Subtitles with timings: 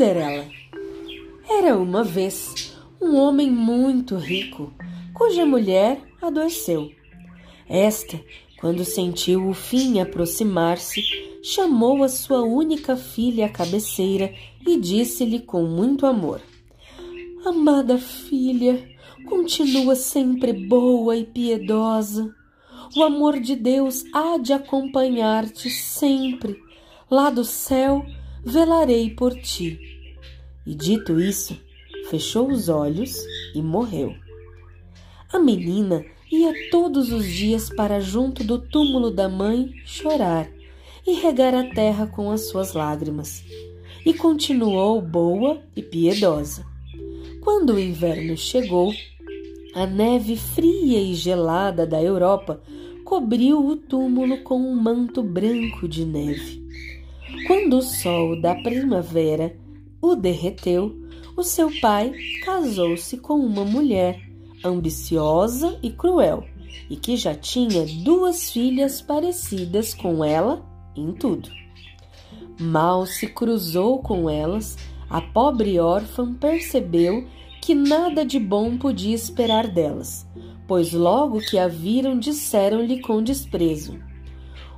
[0.00, 0.46] Cinderela.
[1.46, 4.72] Era uma vez um homem muito rico,
[5.12, 6.90] cuja mulher adoeceu.
[7.68, 8.18] Esta,
[8.58, 11.02] quando sentiu o fim aproximar-se,
[11.42, 14.32] chamou a sua única filha à cabeceira
[14.66, 16.40] e disse-lhe com muito amor:
[17.44, 18.82] Amada filha,
[19.28, 22.34] continua sempre boa e piedosa.
[22.96, 26.58] O amor de Deus há de acompanhar-te sempre.
[27.10, 28.02] Lá do céu
[28.42, 29.89] velarei por ti.
[30.66, 31.58] E dito isso,
[32.08, 33.16] fechou os olhos
[33.54, 34.14] e morreu.
[35.32, 40.50] A menina ia todos os dias para junto do túmulo da mãe chorar
[41.06, 43.44] e regar a terra com as suas lágrimas.
[44.04, 46.64] E continuou boa e piedosa.
[47.40, 48.92] Quando o inverno chegou,
[49.74, 52.60] a neve fria e gelada da Europa
[53.04, 56.60] cobriu o túmulo com um manto branco de neve.
[57.46, 59.54] Quando o sol da primavera
[60.00, 60.96] o derreteu,
[61.36, 62.12] o seu pai
[62.44, 64.20] casou-se com uma mulher
[64.64, 66.44] ambiciosa e cruel,
[66.88, 70.64] e que já tinha duas filhas parecidas com ela
[70.96, 71.48] em tudo.
[72.58, 74.76] Mal se cruzou com elas,
[75.08, 77.26] a pobre órfã percebeu
[77.60, 80.26] que nada de bom podia esperar delas,
[80.66, 83.98] pois logo que a viram disseram-lhe com desprezo: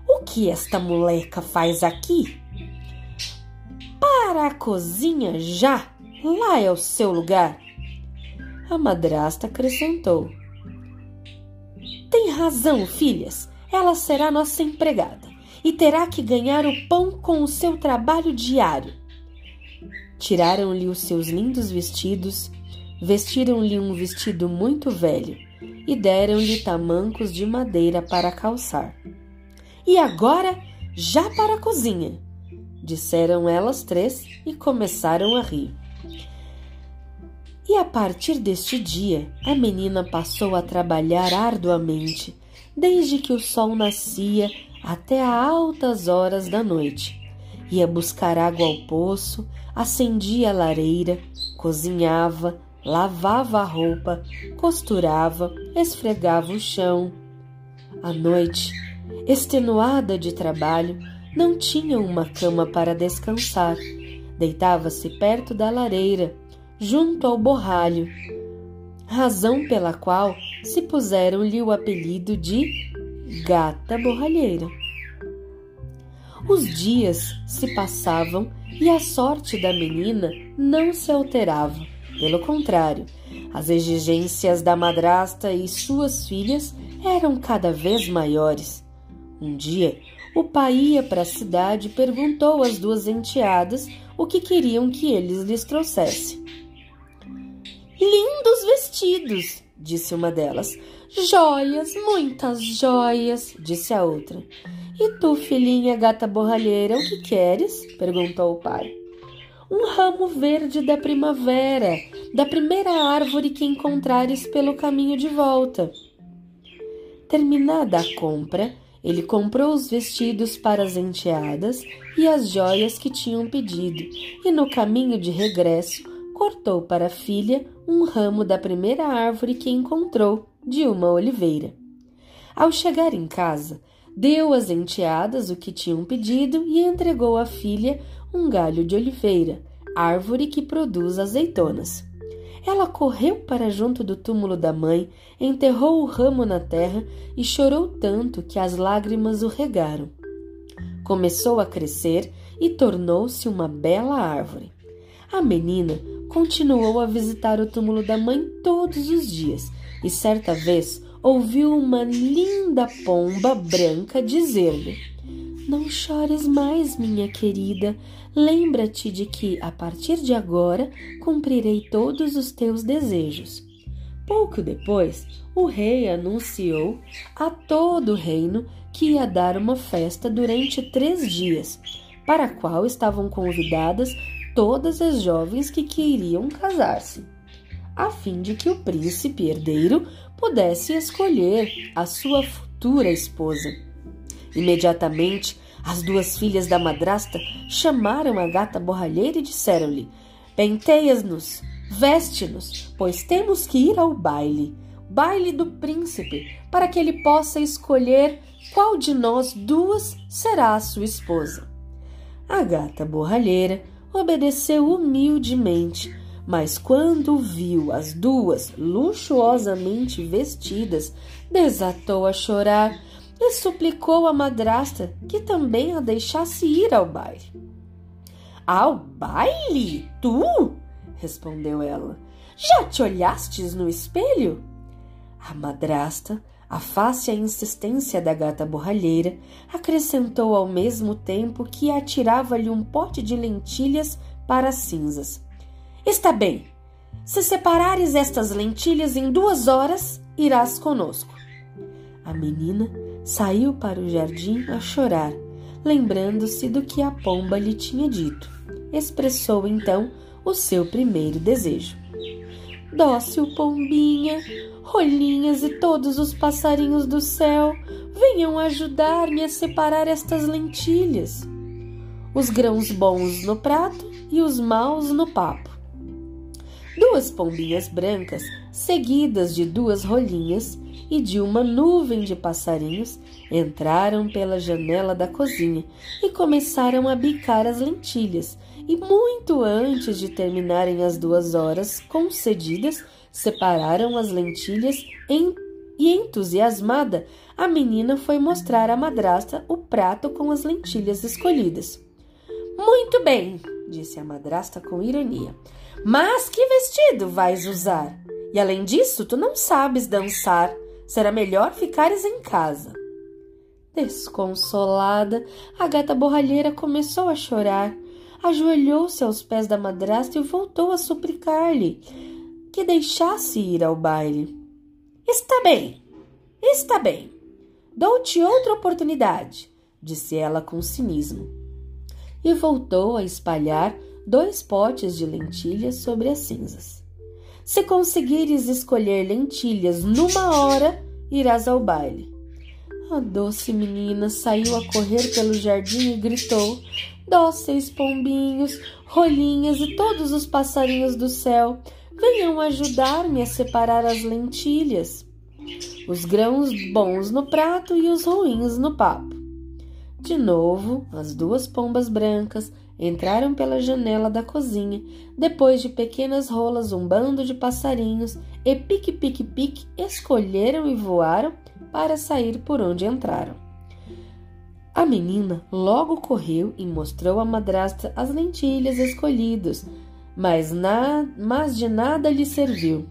[0.09, 2.42] O que esta moleca faz aqui?
[4.33, 5.89] Para a cozinha já!
[6.25, 7.61] Lá é o seu lugar!
[8.71, 10.31] A madrasta acrescentou:
[12.11, 13.47] Tem razão, filhas.
[13.71, 15.29] Ela será nossa empregada
[15.63, 18.95] e terá que ganhar o pão com o seu trabalho diário.
[20.19, 22.51] Tiraram-lhe os seus lindos vestidos,
[23.03, 25.37] vestiram-lhe um vestido muito velho
[25.87, 28.97] e deram-lhe tamancos de madeira para calçar.
[29.87, 30.59] E agora,
[30.97, 32.32] já para a cozinha!
[32.93, 35.75] Disseram elas três e começaram a rir.
[37.67, 42.37] E a partir deste dia, a menina passou a trabalhar arduamente,
[42.77, 44.51] desde que o sol nascia
[44.85, 47.19] até a altas horas da noite.
[47.71, 51.19] Ia buscar água ao poço, acendia a lareira,
[51.57, 54.23] cozinhava, lavava a roupa,
[54.59, 57.11] costurava, esfregava o chão.
[58.03, 58.71] À noite,
[59.27, 60.99] extenuada de trabalho,
[61.37, 63.77] não tinha uma cama para descansar.
[64.39, 66.35] Deitava-se perto da lareira,
[66.79, 68.09] junto ao borralho,
[69.07, 70.35] razão pela qual
[70.65, 72.91] se puseram-lhe o apelido de
[73.45, 74.67] Gata Borralheira.
[76.49, 78.51] Os dias se passavam
[78.81, 81.81] e a sorte da menina não se alterava.
[82.19, 83.07] Pelo contrário,
[83.55, 88.82] as exigências da madrasta e suas filhas eram cada vez maiores.
[89.43, 89.99] Um dia,
[90.37, 95.13] o pai ia para a cidade e perguntou às duas enteadas o que queriam que
[95.13, 96.45] eles lhes trouxessem.
[98.01, 100.79] Lindos vestidos, disse uma delas.
[101.29, 104.41] Joias, muitas joias, disse a outra.
[105.01, 107.85] E tu, filhinha gata borralheira, o que queres?
[107.97, 108.95] perguntou o pai.
[109.69, 111.99] Um ramo verde da primavera,
[112.33, 115.91] da primeira árvore que encontrares pelo caminho de volta.
[117.29, 121.83] Terminada a compra, ele comprou os vestidos para as enteadas
[122.17, 124.03] e as joias que tinham pedido,
[124.45, 126.03] e no caminho de regresso
[126.35, 131.75] cortou para a filha um ramo da primeira árvore que encontrou, de uma oliveira.
[132.55, 133.81] Ao chegar em casa,
[134.17, 138.01] deu às enteadas o que tinham pedido e entregou à filha
[138.33, 139.63] um galho de oliveira,
[139.97, 142.05] árvore que produz azeitonas.
[142.65, 145.09] Ela correu para junto do túmulo da mãe,
[145.41, 147.05] enterrou o ramo na terra
[147.37, 150.09] e chorou tanto que as lágrimas o regaram.
[151.03, 154.71] Começou a crescer e tornou-se uma bela árvore.
[155.33, 155.99] A menina
[156.29, 159.71] continuou a visitar o túmulo da mãe todos os dias
[160.05, 165.12] e certa vez ouviu uma linda pomba branca dizer-lhe:
[165.73, 167.97] Não chores mais, minha querida.
[168.37, 173.67] Lembra-te de que, a partir de agora, cumprirei todos os teus desejos.
[174.27, 177.01] Pouco depois, o rei anunciou
[177.35, 181.81] a todo o reino que ia dar uma festa durante três dias,
[182.27, 184.11] para a qual estavam convidadas
[184.55, 187.25] todas as jovens que queriam casar-se,
[187.97, 193.71] a fim de que o príncipe herdeiro pudesse escolher a sua futura esposa.
[194.55, 197.39] Imediatamente, as duas filhas da madrasta
[197.69, 200.09] chamaram a gata borralheira e disseram-lhe:
[200.55, 204.77] Penteias-nos, veste-nos, pois temos que ir ao baile,
[205.11, 208.41] baile do príncipe, para que ele possa escolher
[208.73, 211.69] qual de nós duas será a sua esposa.
[212.49, 213.83] A gata borralheira
[214.13, 216.15] obedeceu humildemente,
[216.47, 221.15] mas quando viu as duas luxuosamente vestidas,
[221.51, 223.01] desatou a chorar
[223.45, 227.53] e suplicou à madrasta que também a deixasse ir ao baile.
[228.65, 230.09] Ao baile?
[230.21, 230.77] Tu?
[231.17, 232.19] respondeu ela.
[232.57, 234.63] Já te olhastes no espelho?
[235.41, 239.37] A madrasta, a face a insistência da gata borralheira,
[239.73, 245.45] acrescentou ao mesmo tempo que atirava-lhe um pote de lentilhas para as cinzas.
[246.07, 246.67] Está bem.
[247.25, 251.35] Se separares estas lentilhas em duas horas, irás conosco.
[252.25, 252.89] A menina
[253.25, 255.33] saiu para o jardim a chorar,
[255.85, 258.51] lembrando-se do que a pomba lhe tinha dito.
[258.93, 260.11] Expressou então
[260.45, 261.97] o seu primeiro desejo.
[262.93, 264.39] Dócil pombinha,
[264.83, 267.75] rolinhas e todos os passarinhos do céu,
[268.13, 271.49] venham ajudar-me a separar estas lentilhas.
[272.35, 275.71] Os grãos bons no prato e os maus no papo.
[276.99, 278.43] Duas pombinhas brancas,
[278.73, 280.77] seguidas de duas rolinhas,
[281.13, 283.19] e de uma nuvem de passarinhos
[283.51, 285.85] entraram pela janela da cozinha
[286.23, 288.59] e começaram a bicar as lentilhas.
[288.89, 295.55] E muito antes de terminarem as duas horas concedidas, separaram as lentilhas em,
[295.99, 297.27] e, entusiasmada,
[297.59, 302.03] a menina foi mostrar à madrasta o prato com as lentilhas escolhidas.
[302.79, 305.55] Muito bem, disse a madrasta com ironia.
[306.07, 308.19] Mas que vestido vais usar?
[308.53, 310.75] E além disso, tu não sabes dançar
[311.07, 312.93] será melhor ficares em casa.
[313.95, 315.45] Desconsolada,
[315.79, 317.95] a gata borralheira começou a chorar,
[318.43, 322.01] ajoelhou-se aos pés da madrasta e voltou a suplicar-lhe
[322.73, 324.57] que deixasse ir ao baile.
[325.29, 326.03] Está bem,
[326.63, 327.31] está bem.
[327.95, 329.71] Dou-te outra oportunidade,
[330.03, 331.47] disse ela com cinismo.
[332.43, 333.95] E voltou a espalhar
[334.27, 337.02] dois potes de lentilhas sobre as cinzas.
[337.73, 342.31] Se conseguires escolher lentilhas numa hora, irás ao baile.
[343.11, 346.83] A doce menina saiu a correr pelo jardim e gritou:
[347.27, 351.79] Dóceis pombinhos, rolinhas e todos os passarinhos do céu,
[352.15, 355.25] venham ajudar-me a separar as lentilhas.
[356.07, 359.35] Os grãos bons no prato e os ruins no papo.
[360.21, 362.71] De novo, as duas pombas brancas
[363.09, 365.03] entraram pela janela da cozinha,
[365.37, 371.53] depois de pequenas rolas, um bando de passarinhos e pique-pique-pique escolheram e voaram
[371.91, 373.57] para sair por onde entraram.
[374.95, 379.85] A menina logo correu e mostrou à madrasta as lentilhas escolhidas,
[380.37, 383.09] mas, na, mas de nada lhe serviu.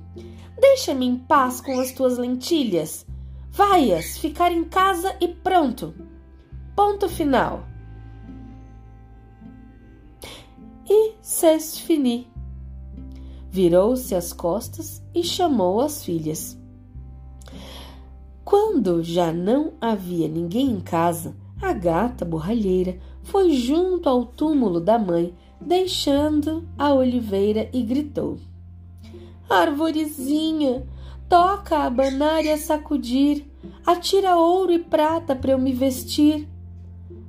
[0.59, 3.05] Deixa-me em paz com as tuas lentilhas.
[3.49, 5.93] Vaias ficar em casa e pronto.
[6.75, 7.70] Ponto final.
[10.93, 12.27] E c'est fini.
[13.49, 16.59] Virou-se as costas e chamou as filhas.
[18.43, 24.99] Quando já não havia ninguém em casa, a gata borralheira foi junto ao túmulo da
[24.99, 28.37] mãe, deixando a oliveira e gritou:
[29.49, 30.85] Arvorezinha,
[31.29, 33.45] toca a abanar e a sacudir,
[33.85, 36.49] atira ouro e prata para eu me vestir.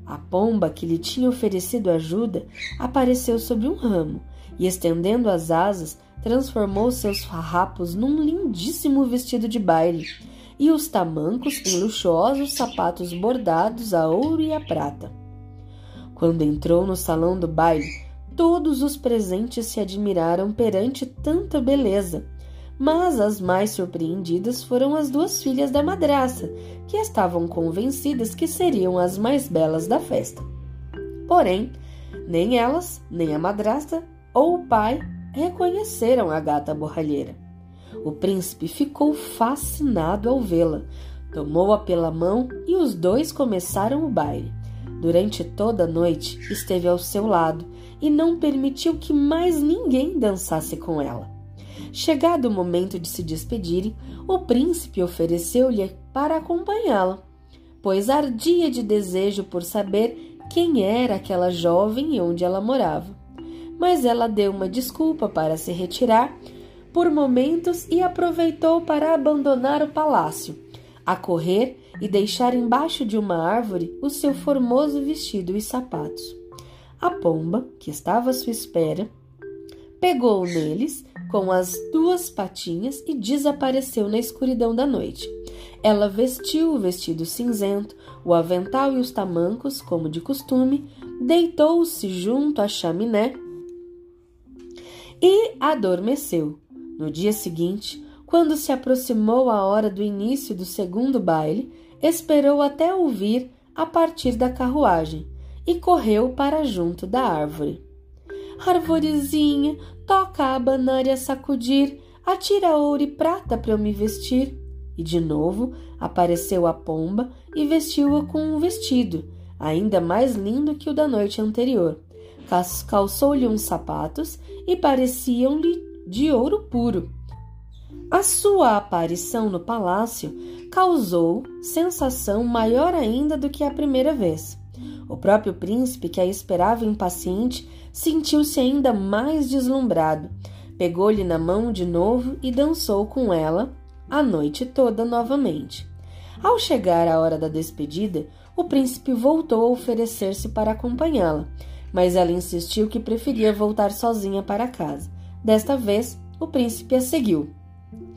[0.07, 2.47] A pomba que lhe tinha oferecido ajuda
[2.79, 4.21] apareceu sobre um ramo
[4.59, 10.07] e, estendendo as asas, transformou seus farrapos num lindíssimo vestido de baile
[10.59, 15.13] e os tamancos em luxuosos sapatos bordados a ouro e a prata.
[16.15, 18.07] Quando entrou no salão do baile,
[18.37, 22.25] todos os presentes se admiraram perante tanta beleza
[22.83, 26.53] mas as mais surpreendidas foram as duas filhas da madraça,
[26.89, 30.43] que estavam convencidas que seriam as mais belas da festa.
[31.29, 31.71] Porém,
[32.27, 34.03] nem elas, nem a madrasta
[34.35, 34.99] ou o pai
[35.33, 37.37] reconheceram a gata borralheira.
[38.05, 40.83] O príncipe ficou fascinado ao vê-la,
[41.33, 44.53] tomou-a pela mão e os dois começaram o baile.
[45.01, 47.65] Durante toda a noite esteve ao seu lado
[48.01, 51.32] e não permitiu que mais ninguém dançasse com ela.
[51.93, 53.95] Chegado o momento de se despedirem,
[54.27, 57.23] o príncipe ofereceu-lhe para acompanhá-la,
[57.83, 63.17] pois ardia de desejo por saber quem era aquela jovem e onde ela morava.
[63.79, 66.37] Mas ela deu uma desculpa para se retirar
[66.93, 70.57] por momentos e aproveitou para abandonar o palácio,
[71.05, 76.23] a correr e deixar embaixo de uma árvore o seu formoso vestido e sapatos.
[77.01, 79.09] A pomba, que estava à sua espera,
[80.01, 85.27] pegou neles com as duas patinhas e desapareceu na escuridão da noite.
[85.83, 90.91] Ela vestiu o vestido cinzento, o avental e os tamancos, como de costume,
[91.23, 93.33] deitou-se junto à chaminé
[95.23, 96.59] e adormeceu.
[96.99, 101.73] No dia seguinte, quando se aproximou a hora do início do segundo baile,
[102.03, 105.27] esperou até ouvir a partir da carruagem
[105.67, 107.92] e correu para junto da árvore.
[108.67, 109.77] Arvorezinha,
[110.07, 114.59] toca a abanar e a sacudir, atira ouro e prata para eu me vestir.
[114.97, 119.25] E de novo apareceu a pomba e vestiu-a com um vestido,
[119.59, 121.99] ainda mais lindo que o da noite anterior.
[122.87, 127.11] Calçou-lhe uns sapatos e pareciam-lhe de ouro puro.
[128.11, 130.37] A sua aparição no palácio
[130.71, 134.59] causou sensação maior ainda do que a primeira vez.
[135.09, 140.31] O próprio príncipe, que a esperava impaciente, sentiu-se ainda mais deslumbrado.
[140.79, 143.73] Pegou-lhe na mão de novo e dançou com ela
[144.09, 145.87] a noite toda novamente.
[146.43, 151.47] Ao chegar a hora da despedida, o príncipe voltou a oferecer-se para acompanhá-la,
[151.93, 155.11] mas ela insistiu que preferia voltar sozinha para casa.
[155.45, 157.51] Desta vez, o príncipe a seguiu.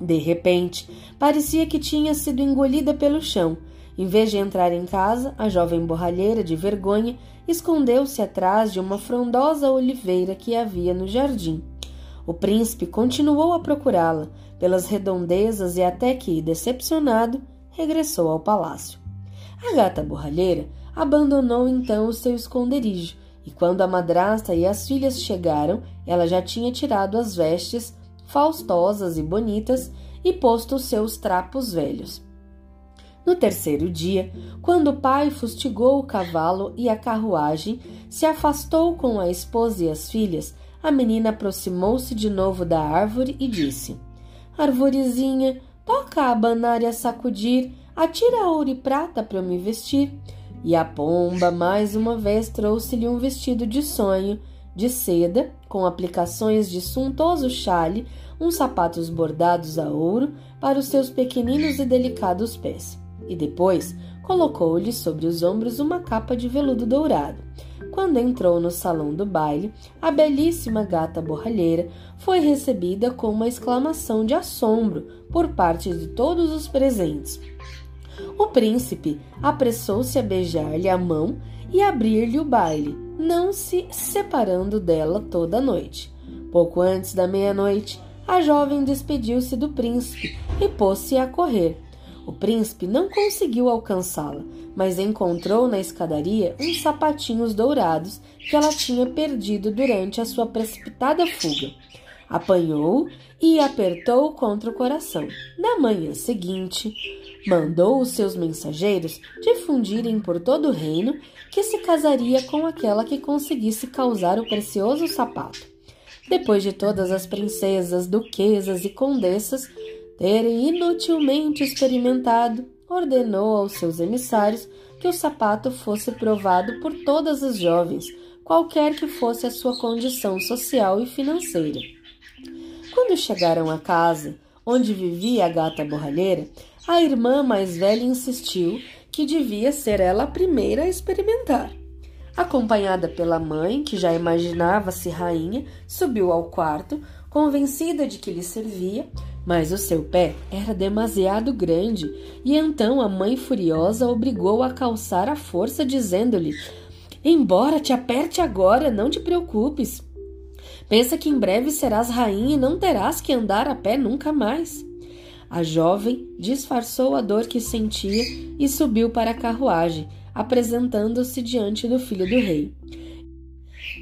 [0.02, 3.58] De repente, parecia que tinha sido engolida pelo chão.
[3.98, 8.98] Em vez de entrar em casa, a jovem borralheira, de vergonha, escondeu-se atrás de uma
[8.98, 11.64] frondosa oliveira que havia no jardim.
[12.28, 14.28] O príncipe continuou a procurá-la
[14.60, 19.00] pelas redondezas e até que, decepcionado, regressou ao palácio.
[19.64, 25.22] A gata borralheira abandonou então o seu esconderijo e quando a madrasta e as filhas
[25.22, 29.92] chegaram, ela já tinha tirado as vestes faustosas e bonitas
[30.24, 32.24] e posto os seus trapos velhos.
[33.26, 39.20] No terceiro dia, quando o pai fustigou o cavalo e a carruagem, se afastou com
[39.20, 40.54] a esposa e as filhas,
[40.84, 43.98] a menina aproximou-se de novo da árvore e disse:
[44.56, 50.14] Arvorezinha, toca a abanar e a sacudir, atira ouro e prata para eu me vestir.
[50.64, 54.40] E a pomba mais uma vez trouxe-lhe um vestido de sonho,
[54.76, 58.06] de seda, com aplicações de suntuoso chale,
[58.40, 63.05] uns sapatos bordados a ouro para os seus pequeninos e delicados pés.
[63.28, 67.44] E depois colocou-lhe sobre os ombros uma capa de veludo dourado.
[67.92, 74.26] Quando entrou no salão do baile, a belíssima gata borralheira foi recebida com uma exclamação
[74.26, 77.40] de assombro por parte de todos os presentes.
[78.38, 81.38] O príncipe apressou-se a beijar-lhe a mão
[81.72, 86.14] e abrir-lhe o baile, não se separando dela toda a noite.
[86.52, 91.78] Pouco antes da meia-noite, a jovem despediu-se do príncipe e pôs-se a correr.
[92.26, 94.44] O príncipe não conseguiu alcançá-la,
[94.76, 101.26] mas encontrou na escadaria uns sapatinhos dourados que ela tinha perdido durante a sua precipitada
[101.28, 101.72] fuga.
[102.28, 103.08] Apanhou
[103.40, 105.28] e apertou contra o coração.
[105.60, 106.92] Na manhã seguinte,
[107.46, 111.20] mandou os seus mensageiros difundirem por todo o reino
[111.52, 115.76] que se casaria com aquela que conseguisse causar o precioso sapato.
[116.28, 119.70] Depois de todas as princesas, duquesas e condessas
[120.18, 124.68] terem inutilmente experimentado, ordenou aos seus emissários
[125.00, 128.06] que o sapato fosse provado por todas as jovens,
[128.44, 131.80] qualquer que fosse a sua condição social e financeira.
[132.94, 136.48] Quando chegaram à casa onde vivia a gata borralheira,
[136.88, 138.82] a irmã mais velha insistiu
[139.12, 141.72] que devia ser ela a primeira a experimentar.
[142.36, 149.08] Acompanhada pela mãe, que já imaginava-se rainha, subiu ao quarto, convencida de que lhe servia,
[149.46, 152.12] mas o seu pé era demasiado grande,
[152.44, 156.54] e então a mãe furiosa obrigou a calçar à força, dizendo-lhe:
[157.24, 160.02] Embora te aperte agora, não te preocupes.
[160.90, 164.86] Pensa que em breve serás rainha e não terás que andar a pé nunca mais.
[165.50, 168.24] A jovem disfarçou a dor que sentia
[168.60, 172.74] e subiu para a carruagem, apresentando-se diante do filho do rei.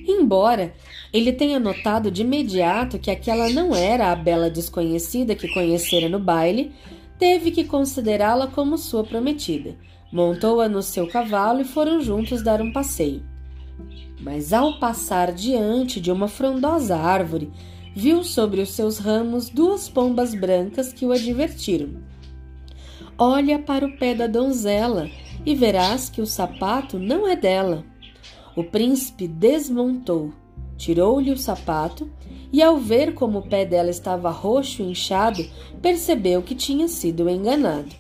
[0.08, 0.74] Embora
[1.14, 6.20] ele tenha notado de imediato que aquela não era a bela desconhecida que conhecera no
[6.20, 6.74] baile,
[7.18, 9.76] teve que considerá-la como sua prometida.
[10.12, 13.24] Montou-a no seu cavalo e foram juntos dar um passeio.
[14.20, 17.52] Mas ao passar diante de uma frondosa árvore,
[17.96, 22.02] viu sobre os seus ramos duas pombas brancas que o advertiram.
[23.18, 25.10] Olha para o pé da donzela
[25.46, 27.86] e verás que o sapato não é dela.
[28.56, 30.32] O príncipe desmontou,
[30.78, 32.10] tirou-lhe o sapato
[32.52, 35.44] e, ao ver como o pé dela estava roxo e inchado,
[35.82, 37.96] percebeu que tinha sido enganado.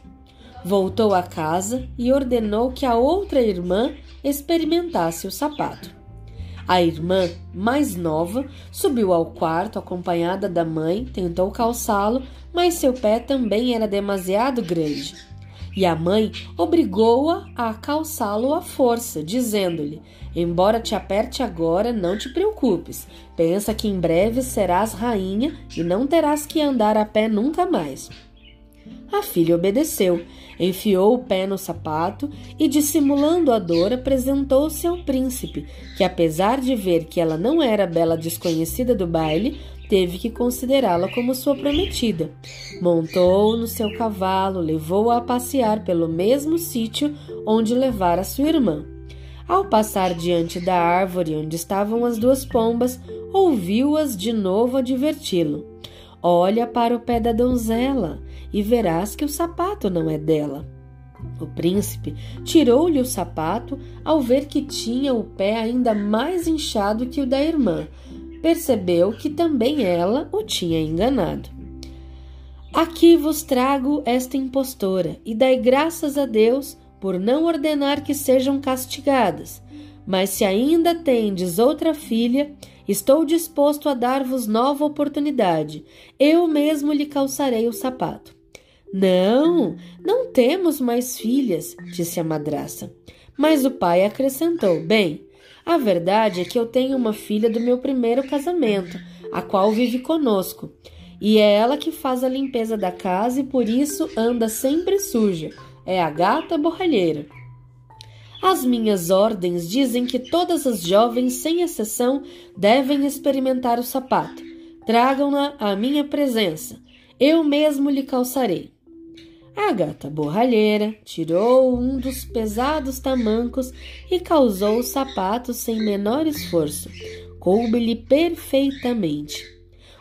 [0.63, 3.93] Voltou à casa e ordenou que a outra irmã
[4.23, 5.93] experimentasse o sapato.
[6.67, 12.21] A irmã, mais nova, subiu ao quarto acompanhada da mãe, tentou calçá-lo,
[12.53, 15.15] mas seu pé também era demasiado grande.
[15.75, 20.01] E a mãe obrigou-a a calçá-lo à força, dizendo-lhe:
[20.35, 23.07] Embora te aperte agora, não te preocupes.
[23.35, 28.09] Pensa que em breve serás rainha e não terás que andar a pé nunca mais.
[29.11, 30.23] A filha obedeceu,
[30.59, 36.75] enfiou o pé no sapato e, dissimulando a dor, apresentou-se ao príncipe, que, apesar de
[36.75, 39.59] ver que ela não era a bela desconhecida do baile,
[39.89, 42.31] teve que considerá-la como sua prometida.
[42.81, 47.13] Montou no seu cavalo, levou-a a passear pelo mesmo sítio
[47.45, 48.85] onde levara sua irmã.
[49.47, 52.99] Ao passar diante da árvore onde estavam as duas pombas,
[53.33, 55.65] ouviu-as de novo adverti-lo.
[56.21, 58.21] Olha para o pé da donzela
[58.53, 60.65] e verás que o sapato não é dela.
[61.39, 67.21] O príncipe tirou-lhe o sapato ao ver que tinha o pé ainda mais inchado que
[67.21, 67.87] o da irmã.
[68.43, 71.49] Percebeu que também ela o tinha enganado.
[72.71, 78.61] Aqui vos trago esta impostora e dai graças a Deus por não ordenar que sejam
[78.61, 79.63] castigadas.
[80.05, 82.53] Mas se ainda tendes outra filha,
[82.87, 85.85] Estou disposto a dar-vos nova oportunidade.
[86.19, 88.35] Eu mesmo lhe calçarei o sapato.
[88.93, 92.93] Não, não temos mais filhas, disse a madraça.
[93.37, 95.25] Mas o pai acrescentou: Bem,
[95.65, 98.99] a verdade é que eu tenho uma filha do meu primeiro casamento,
[99.31, 100.71] a qual vive conosco.
[101.21, 105.51] E é ela que faz a limpeza da casa e por isso anda sempre suja.
[105.85, 107.25] É a gata borralheira.
[108.41, 112.23] As minhas ordens dizem que todas as jovens, sem exceção,
[112.57, 114.43] devem experimentar o sapato.
[114.85, 116.77] Tragam-na à minha presença.
[117.17, 118.72] Eu mesmo lhe calçarei.
[119.55, 123.71] A gata borralheira tirou um dos pesados tamancos
[124.09, 126.89] e causou o sapato sem menor esforço.
[127.39, 129.43] Coube-lhe perfeitamente.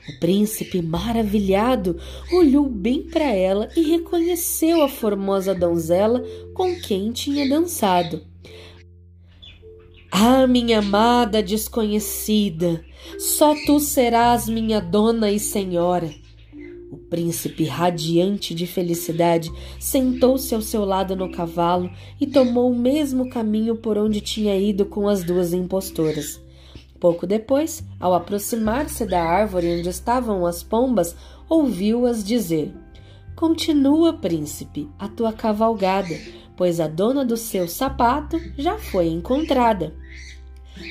[0.08, 1.96] O príncipe, maravilhado,
[2.32, 8.22] olhou bem para ela e reconheceu a formosa donzela com quem tinha dançado.
[10.10, 12.84] Ah, minha amada desconhecida,
[13.18, 16.21] só tu serás minha dona e senhora.
[17.12, 23.76] Príncipe, radiante de felicidade, sentou-se ao seu lado no cavalo e tomou o mesmo caminho
[23.76, 26.40] por onde tinha ido com as duas impostoras.
[26.98, 31.14] Pouco depois, ao aproximar-se da árvore onde estavam as pombas,
[31.50, 32.72] ouviu-as dizer:
[33.36, 36.16] Continua, príncipe, a tua cavalgada
[36.56, 39.94] pois a dona do seu sapato já foi encontrada.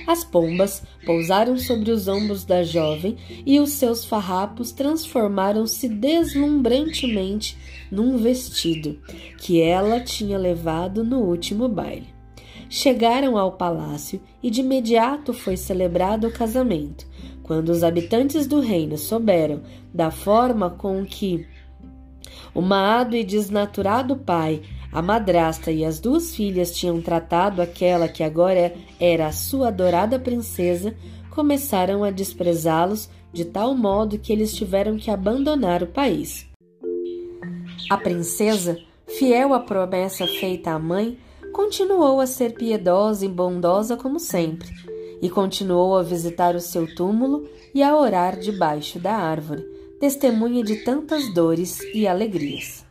[0.07, 7.57] As pombas pousaram sobre os ombros da jovem e os seus farrapos transformaram-se deslumbrantemente
[7.91, 8.99] num vestido
[9.37, 12.07] que ela tinha levado no último baile.
[12.69, 17.05] Chegaram ao palácio e de imediato foi celebrado o casamento.
[17.43, 19.61] Quando os habitantes do reino souberam
[19.93, 21.45] da forma com que
[22.53, 28.23] o maado e desnaturado pai a madrasta e as duas filhas tinham tratado aquela que
[28.23, 30.93] agora era a sua adorada princesa,
[31.29, 36.45] começaram a desprezá-los de tal modo que eles tiveram que abandonar o país.
[37.89, 38.77] A princesa,
[39.07, 41.17] fiel à promessa feita à mãe,
[41.53, 44.69] continuou a ser piedosa e bondosa como sempre,
[45.21, 49.63] e continuou a visitar o seu túmulo e a orar debaixo da árvore,
[49.99, 52.90] testemunha de tantas dores e alegrias.